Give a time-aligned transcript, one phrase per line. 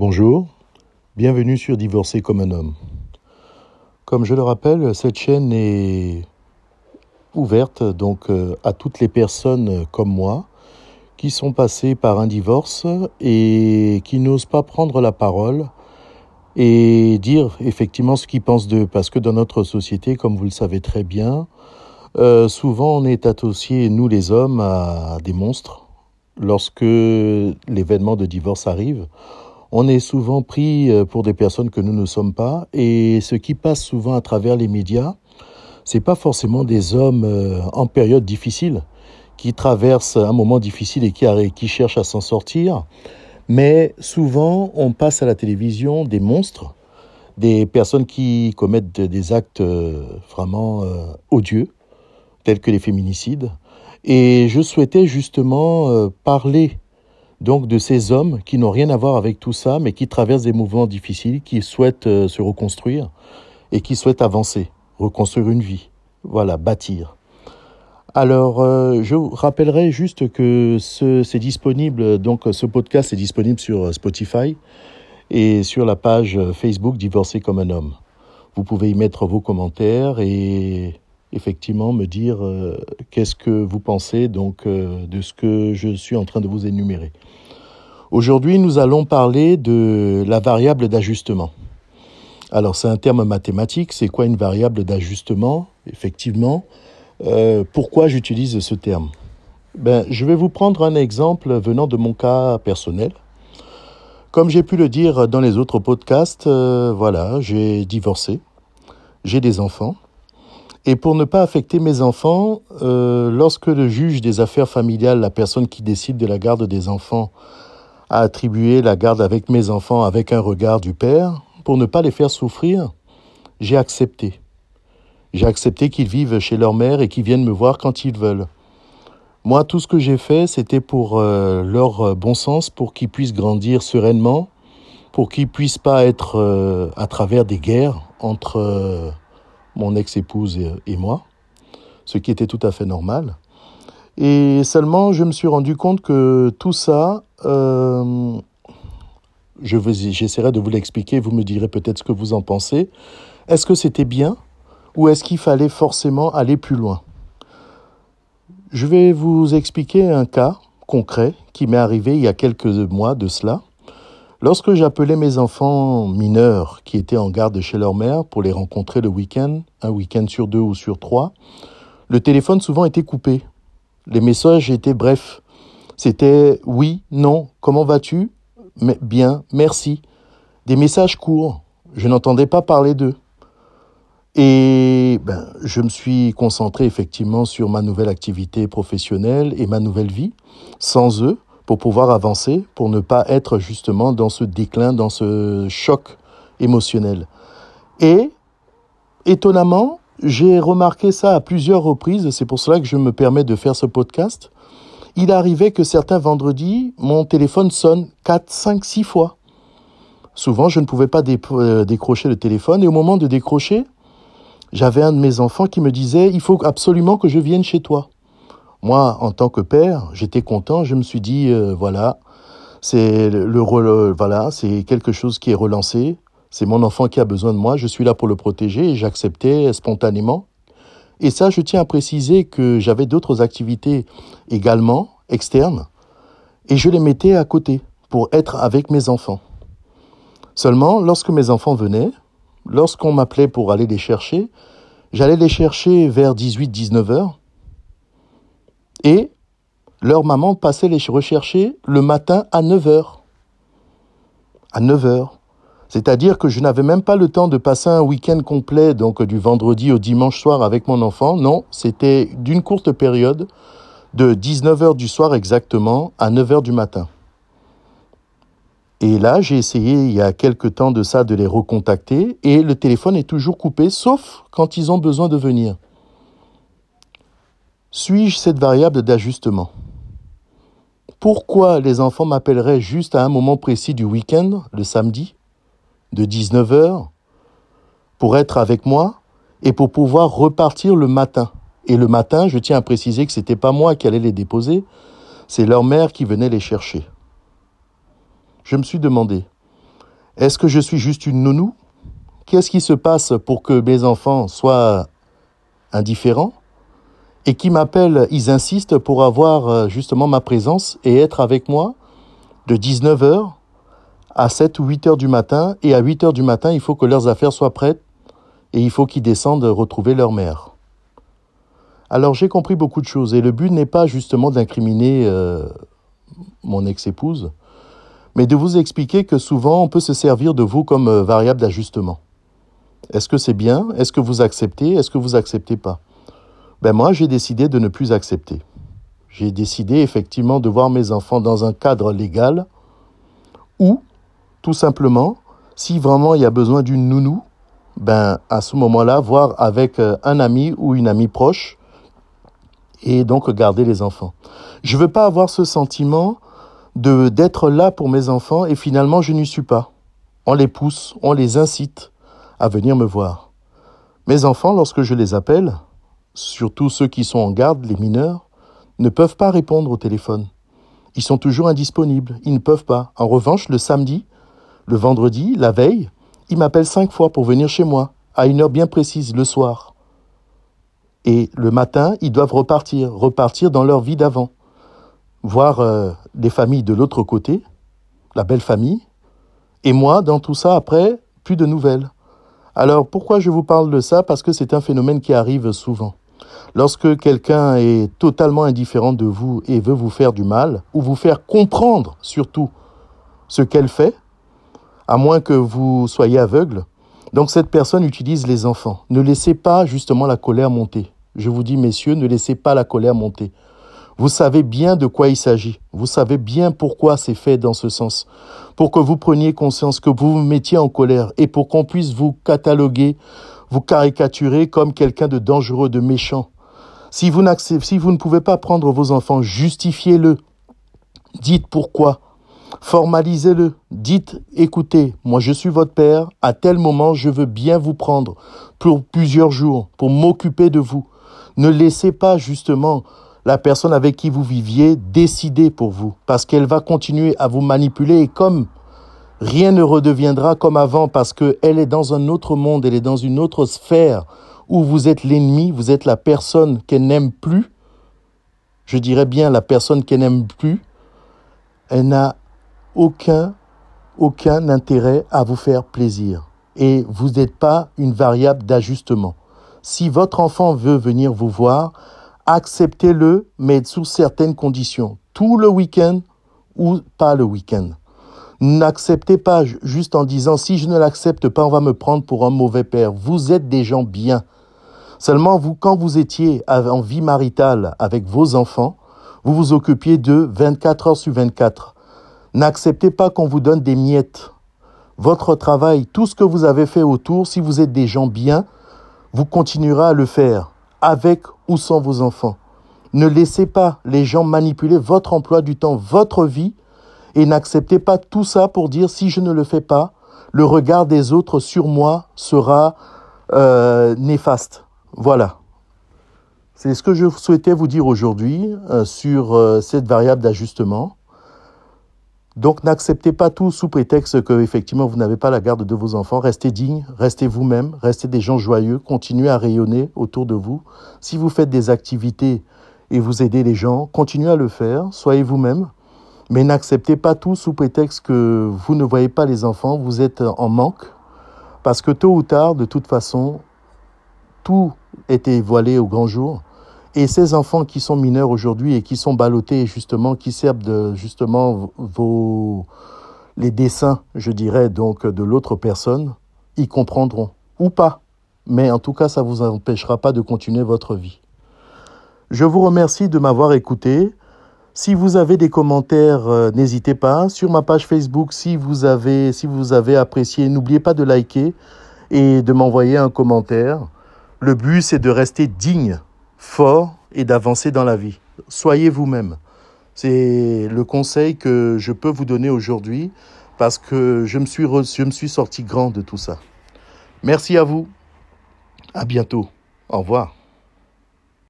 [0.00, 0.46] Bonjour,
[1.14, 2.72] bienvenue sur Divorcer comme un homme.
[4.06, 6.22] Comme je le rappelle, cette chaîne est
[7.34, 10.46] ouverte donc euh, à toutes les personnes comme moi
[11.18, 12.86] qui sont passées par un divorce
[13.20, 15.68] et qui n'osent pas prendre la parole
[16.56, 18.86] et dire effectivement ce qu'ils pensent d'eux.
[18.86, 21.46] Parce que dans notre société, comme vous le savez très bien,
[22.16, 25.88] euh, souvent on est associé, nous les hommes, à des monstres.
[26.40, 29.06] Lorsque l'événement de divorce arrive,
[29.72, 33.34] on est souvent pris euh, pour des personnes que nous ne sommes pas et ce
[33.34, 35.14] qui passe souvent à travers les médias,
[35.84, 38.82] c'est pas forcément des hommes euh, en période difficile
[39.36, 42.84] qui traversent un moment difficile et qui, qui cherchent à s'en sortir,
[43.48, 46.74] mais souvent on passe à la télévision des monstres,
[47.38, 50.82] des personnes qui commettent des actes euh, vraiment
[51.30, 51.68] odieux,
[52.44, 53.50] tels que les féminicides.
[54.04, 56.78] Et je souhaitais justement parler
[57.40, 60.42] donc de ces hommes qui n'ont rien à voir avec tout ça, mais qui traversent
[60.42, 63.10] des mouvements difficiles, qui souhaitent euh, se reconstruire
[63.72, 65.90] et qui souhaitent avancer, reconstruire une vie,
[66.22, 67.16] voilà, bâtir.
[68.14, 73.86] Alors, euh, je vous rappellerai juste que c'est disponible, donc ce podcast est disponible sur
[73.86, 74.56] euh, Spotify
[75.30, 77.94] et sur la page Facebook Divorcé comme un homme.
[78.56, 81.00] Vous pouvez y mettre vos commentaires et
[81.32, 82.38] effectivement me dire
[83.10, 87.12] qu'est-ce que vous pensez donc de ce que je suis en train de vous énumérer.
[88.10, 91.52] Aujourd'hui, nous allons parler de la variable d'ajustement.
[92.50, 93.92] Alors, c'est un terme mathématique.
[93.92, 96.64] C'est quoi une variable d'ajustement Effectivement,
[97.24, 99.10] euh, pourquoi j'utilise ce terme?
[99.78, 103.12] Ben, Je vais vous prendre un exemple venant de mon cas personnel.
[104.32, 108.40] Comme j'ai pu le dire dans les autres podcasts, euh, voilà, j'ai divorcé,
[109.24, 109.94] j'ai des enfants.
[110.86, 115.30] Et pour ne pas affecter mes enfants, euh, lorsque le juge des affaires familiales, la
[115.30, 117.30] personne qui décide de la garde des enfants,
[118.08, 122.02] à attribuer la garde avec mes enfants avec un regard du Père, pour ne pas
[122.02, 122.92] les faire souffrir,
[123.60, 124.40] j'ai accepté.
[125.32, 128.46] J'ai accepté qu'ils vivent chez leur mère et qu'ils viennent me voir quand ils veulent.
[129.44, 133.08] Moi, tout ce que j'ai fait, c'était pour euh, leur euh, bon sens, pour qu'ils
[133.08, 134.48] puissent grandir sereinement,
[135.12, 139.14] pour qu'ils puissent pas être euh, à travers des guerres entre
[139.76, 141.24] mon ex-épouse et, moi,
[142.04, 143.36] ce qui était tout à fait normal.
[144.16, 148.38] Et seulement, je me suis rendu compte que tout ça, euh,
[149.62, 152.90] j'essaierai de vous l'expliquer, vous me direz peut-être ce que vous en pensez.
[153.48, 154.36] Est-ce que c'était bien
[154.96, 157.02] ou est-ce qu'il fallait forcément aller plus loin?
[158.72, 163.14] Je vais vous expliquer un cas concret qui m'est arrivé il y a quelques mois
[163.14, 163.62] de cela.
[164.42, 169.00] Lorsque j'appelais mes enfants mineurs qui étaient en garde chez leur mère pour les rencontrer
[169.00, 171.32] le week-end, un week-end sur deux ou sur trois,
[172.08, 173.42] le téléphone souvent était coupé
[174.06, 175.40] les messages étaient brefs.
[175.96, 178.30] C'était oui, non, comment vas-tu
[179.02, 180.02] Bien, merci.
[180.66, 181.62] Des messages courts.
[181.94, 183.14] Je n'entendais pas parler d'eux.
[184.36, 190.10] Et ben, je me suis concentré effectivement sur ma nouvelle activité professionnelle et ma nouvelle
[190.10, 190.32] vie,
[190.78, 191.38] sans eux,
[191.70, 196.18] pour pouvoir avancer, pour ne pas être justement dans ce déclin, dans ce choc
[196.58, 197.28] émotionnel.
[198.00, 198.32] Et,
[199.24, 203.54] étonnamment, j'ai remarqué ça à plusieurs reprises, c'est pour cela que je me permets de
[203.54, 204.50] faire ce podcast.
[205.14, 209.36] Il arrivait que certains vendredis, mon téléphone sonne 4, 5, 6 fois.
[210.34, 211.22] Souvent, je ne pouvais pas
[211.52, 213.84] euh, décrocher le téléphone et au moment de décrocher,
[214.72, 217.78] j'avais un de mes enfants qui me disait il faut absolument que je vienne chez
[217.78, 218.08] toi.
[218.82, 220.84] Moi, en tant que père, j'étais content.
[220.84, 222.18] Je me suis dit euh, voilà,
[222.80, 226.16] c'est le, voilà, c'est quelque chose qui est relancé.
[226.50, 228.96] C'est mon enfant qui a besoin de moi, je suis là pour le protéger et
[228.96, 230.46] j'acceptais spontanément.
[231.20, 234.06] Et ça, je tiens à préciser que j'avais d'autres activités
[234.48, 235.86] également externes
[236.68, 239.40] et je les mettais à côté pour être avec mes enfants.
[240.54, 242.10] Seulement, lorsque mes enfants venaient,
[242.66, 244.48] lorsqu'on m'appelait pour aller les chercher,
[245.12, 247.39] j'allais les chercher vers 18-19 heures
[249.04, 249.30] et
[250.02, 253.22] leur maman passait les rechercher le matin à 9 heures.
[254.72, 255.38] À 9 heures.
[255.88, 259.38] C'est-à-dire que je n'avais même pas le temps de passer un week-end complet, donc du
[259.38, 261.36] vendredi au dimanche soir avec mon enfant.
[261.36, 263.48] Non, c'était d'une courte période,
[264.14, 267.08] de 19h du soir exactement à 9h du matin.
[269.00, 272.62] Et là, j'ai essayé il y a quelque temps de ça de les recontacter et
[272.62, 275.76] le téléphone est toujours coupé, sauf quand ils ont besoin de venir.
[277.92, 279.72] Suis-je cette variable d'ajustement?
[281.18, 285.34] Pourquoi les enfants m'appelleraient juste à un moment précis du week-end, le samedi,
[286.12, 287.08] de 19h
[288.18, 289.16] pour être avec moi
[289.64, 291.50] et pour pouvoir repartir le matin?
[291.86, 294.84] Et le matin, je tiens à préciser que c'était pas moi qui allais les déposer,
[295.48, 297.04] c'est leur mère qui venait les chercher.
[298.62, 299.44] Je me suis demandé,
[300.36, 301.74] Est-ce que je suis juste une nounou?
[302.46, 305.08] Qu'est-ce qui se passe pour que mes enfants soient
[305.92, 306.52] indifférents?
[307.46, 311.94] Et qui m'appellent, ils insistent pour avoir euh, justement ma présence et être avec moi
[312.66, 313.52] de 19h
[314.34, 315.76] à 7 ou 8 heures du matin.
[315.82, 318.02] Et à 8 heures du matin, il faut que leurs affaires soient prêtes
[318.72, 320.70] et il faut qu'ils descendent retrouver leur mère.
[322.10, 325.68] Alors j'ai compris beaucoup de choses et le but n'est pas justement d'incriminer euh,
[326.64, 327.52] mon ex-épouse,
[328.34, 331.60] mais de vous expliquer que souvent on peut se servir de vous comme euh, variable
[331.60, 332.18] d'ajustement.
[333.12, 333.88] Est-ce que c'est bien?
[333.96, 334.94] Est-ce que vous acceptez?
[334.94, 336.00] Est-ce que vous acceptez pas?
[336.82, 338.62] Ben moi j'ai décidé de ne plus accepter.
[339.28, 342.66] J'ai décidé effectivement de voir mes enfants dans un cadre légal
[343.78, 344.02] ou
[344.62, 345.36] tout simplement,
[345.76, 347.42] si vraiment il y a besoin d'une nounou,
[347.96, 351.78] ben à ce moment-là, voir avec euh, un ami ou une amie proche
[353.02, 354.34] et donc garder les enfants.
[354.82, 356.38] Je veux pas avoir ce sentiment
[356.96, 359.92] de d'être là pour mes enfants et finalement je n'y suis pas.
[360.46, 362.10] On les pousse, on les incite
[362.58, 363.50] à venir me voir.
[364.26, 365.74] Mes enfants, lorsque je les appelle,
[366.34, 368.48] surtout ceux qui sont en garde, les mineurs,
[368.98, 370.46] ne peuvent pas répondre au téléphone.
[371.16, 373.12] Ils sont toujours indisponibles, ils ne peuvent pas.
[373.16, 374.24] En revanche, le samedi,
[374.86, 376.10] le vendredi, la veille,
[376.50, 379.94] ils m'appellent cinq fois pour venir chez moi, à une heure bien précise, le soir.
[381.24, 384.50] Et le matin, ils doivent repartir, repartir dans leur vie d'avant.
[385.42, 387.62] Voir euh, des familles de l'autre côté,
[388.34, 389.00] la belle famille.
[389.84, 392.10] Et moi, dans tout ça, après, plus de nouvelles.
[392.74, 394.22] Alors pourquoi je vous parle de ça?
[394.22, 396.14] Parce que c'est un phénomène qui arrive souvent.
[396.74, 401.16] Lorsque quelqu'un est totalement indifférent de vous et veut vous faire du mal, ou vous
[401.16, 402.70] faire comprendre surtout
[403.48, 404.14] ce qu'elle fait,
[405.08, 406.84] à moins que vous soyez aveugle,
[407.32, 409.04] donc cette personne utilise les enfants.
[409.10, 411.10] Ne laissez pas justement la colère monter.
[411.36, 413.52] Je vous dis, messieurs, ne laissez pas la colère monter.
[414.18, 415.80] Vous savez bien de quoi il s'agit.
[415.92, 418.26] Vous savez bien pourquoi c'est fait dans ce sens.
[418.76, 422.12] Pour que vous preniez conscience, que vous vous mettiez en colère et pour qu'on puisse
[422.12, 423.16] vous cataloguer,
[423.70, 426.50] vous caricaturer comme quelqu'un de dangereux, de méchant.
[427.10, 430.36] Si vous, si vous ne pouvez pas prendre vos enfants, justifiez-le.
[431.40, 432.20] Dites pourquoi.
[432.80, 433.74] Formalisez-le.
[433.90, 438.36] Dites, écoutez, moi je suis votre père, à tel moment je veux bien vous prendre
[438.78, 441.06] pour plusieurs jours, pour m'occuper de vous.
[441.56, 443.02] Ne laissez pas justement
[443.44, 447.60] la personne avec qui vous viviez décider pour vous, parce qu'elle va continuer à vous
[447.60, 448.66] manipuler comme
[449.40, 453.16] rien ne redeviendra comme avant, parce qu'elle est dans un autre monde, elle est dans
[453.16, 454.24] une autre sphère
[454.68, 457.72] où vous êtes l'ennemi, vous êtes la personne qu'elle n'aime plus,
[458.86, 460.82] je dirais bien la personne qu'elle n'aime plus,
[461.88, 462.36] elle n'a
[462.94, 463.54] aucun,
[464.18, 466.46] aucun intérêt à vous faire plaisir.
[466.76, 469.34] Et vous n'êtes pas une variable d'ajustement.
[469.82, 471.92] Si votre enfant veut venir vous voir,
[472.46, 475.18] acceptez-le, mais sous certaines conditions.
[475.34, 476.20] Tout le week-end
[476.76, 477.90] ou pas le week-end.
[478.62, 482.44] N'acceptez pas juste en disant si je ne l'accepte pas, on va me prendre pour
[482.44, 483.10] un mauvais père.
[483.10, 484.42] Vous êtes des gens bien.
[485.18, 488.96] Seulement, vous, quand vous étiez en vie maritale avec vos enfants,
[489.44, 491.94] vous vous occupiez de 24 heures sur 24.
[492.52, 494.50] N'acceptez pas qu'on vous donne des miettes.
[495.16, 498.66] Votre travail, tout ce que vous avez fait autour, si vous êtes des gens bien,
[499.32, 502.56] vous continuerez à le faire, avec ou sans vos enfants.
[503.14, 506.74] Ne laissez pas les gens manipuler votre emploi du temps, votre vie,
[507.34, 510.12] et n'acceptez pas tout ça pour dire si je ne le fais pas,
[510.52, 512.96] le regard des autres sur moi sera
[513.52, 514.84] euh, néfaste.
[515.16, 515.56] Voilà.
[516.74, 521.16] C'est ce que je souhaitais vous dire aujourd'hui euh, sur euh, cette variable d'ajustement.
[522.56, 526.14] Donc n'acceptez pas tout sous prétexte que effectivement vous n'avez pas la garde de vos
[526.14, 526.40] enfants.
[526.40, 530.82] Restez digne, restez vous-même, restez des gens joyeux, continuez à rayonner autour de vous.
[531.20, 532.64] Si vous faites des activités
[533.10, 535.88] et vous aidez les gens, continuez à le faire, soyez vous-même.
[536.50, 540.42] Mais n'acceptez pas tout sous prétexte que vous ne voyez pas les enfants, vous êtes
[540.42, 541.06] en manque.
[541.82, 543.60] Parce que tôt ou tard, de toute façon,
[544.64, 544.92] tout
[545.28, 546.62] était voilé au grand jour.
[547.14, 551.14] Et ces enfants qui sont mineurs aujourd'hui et qui sont ballottés justement, qui servent de
[551.14, 552.86] justement vos
[553.56, 556.34] les dessins, je dirais donc de l'autre personne,
[556.76, 558.20] ils comprendront ou pas.
[558.66, 561.40] Mais en tout cas, ça vous empêchera pas de continuer votre vie.
[562.50, 564.34] Je vous remercie de m'avoir écouté.
[564.92, 567.48] Si vous avez des commentaires, euh, n'hésitez pas.
[567.48, 571.74] Sur ma page Facebook, si vous avez, apprécié, n'oubliez pas de liker
[572.30, 574.08] et de m'envoyer un commentaire.
[574.58, 576.20] Le but, c'est de rester digne
[576.58, 578.40] fort et d'avancer dans la vie.
[578.68, 579.56] Soyez vous-même.
[580.14, 583.30] C'est le conseil que je peux vous donner aujourd'hui
[583.78, 586.58] parce que je me suis, je me suis sorti grand de tout ça.
[587.42, 588.08] Merci à vous.
[589.14, 589.68] À bientôt.
[590.08, 590.59] Au revoir.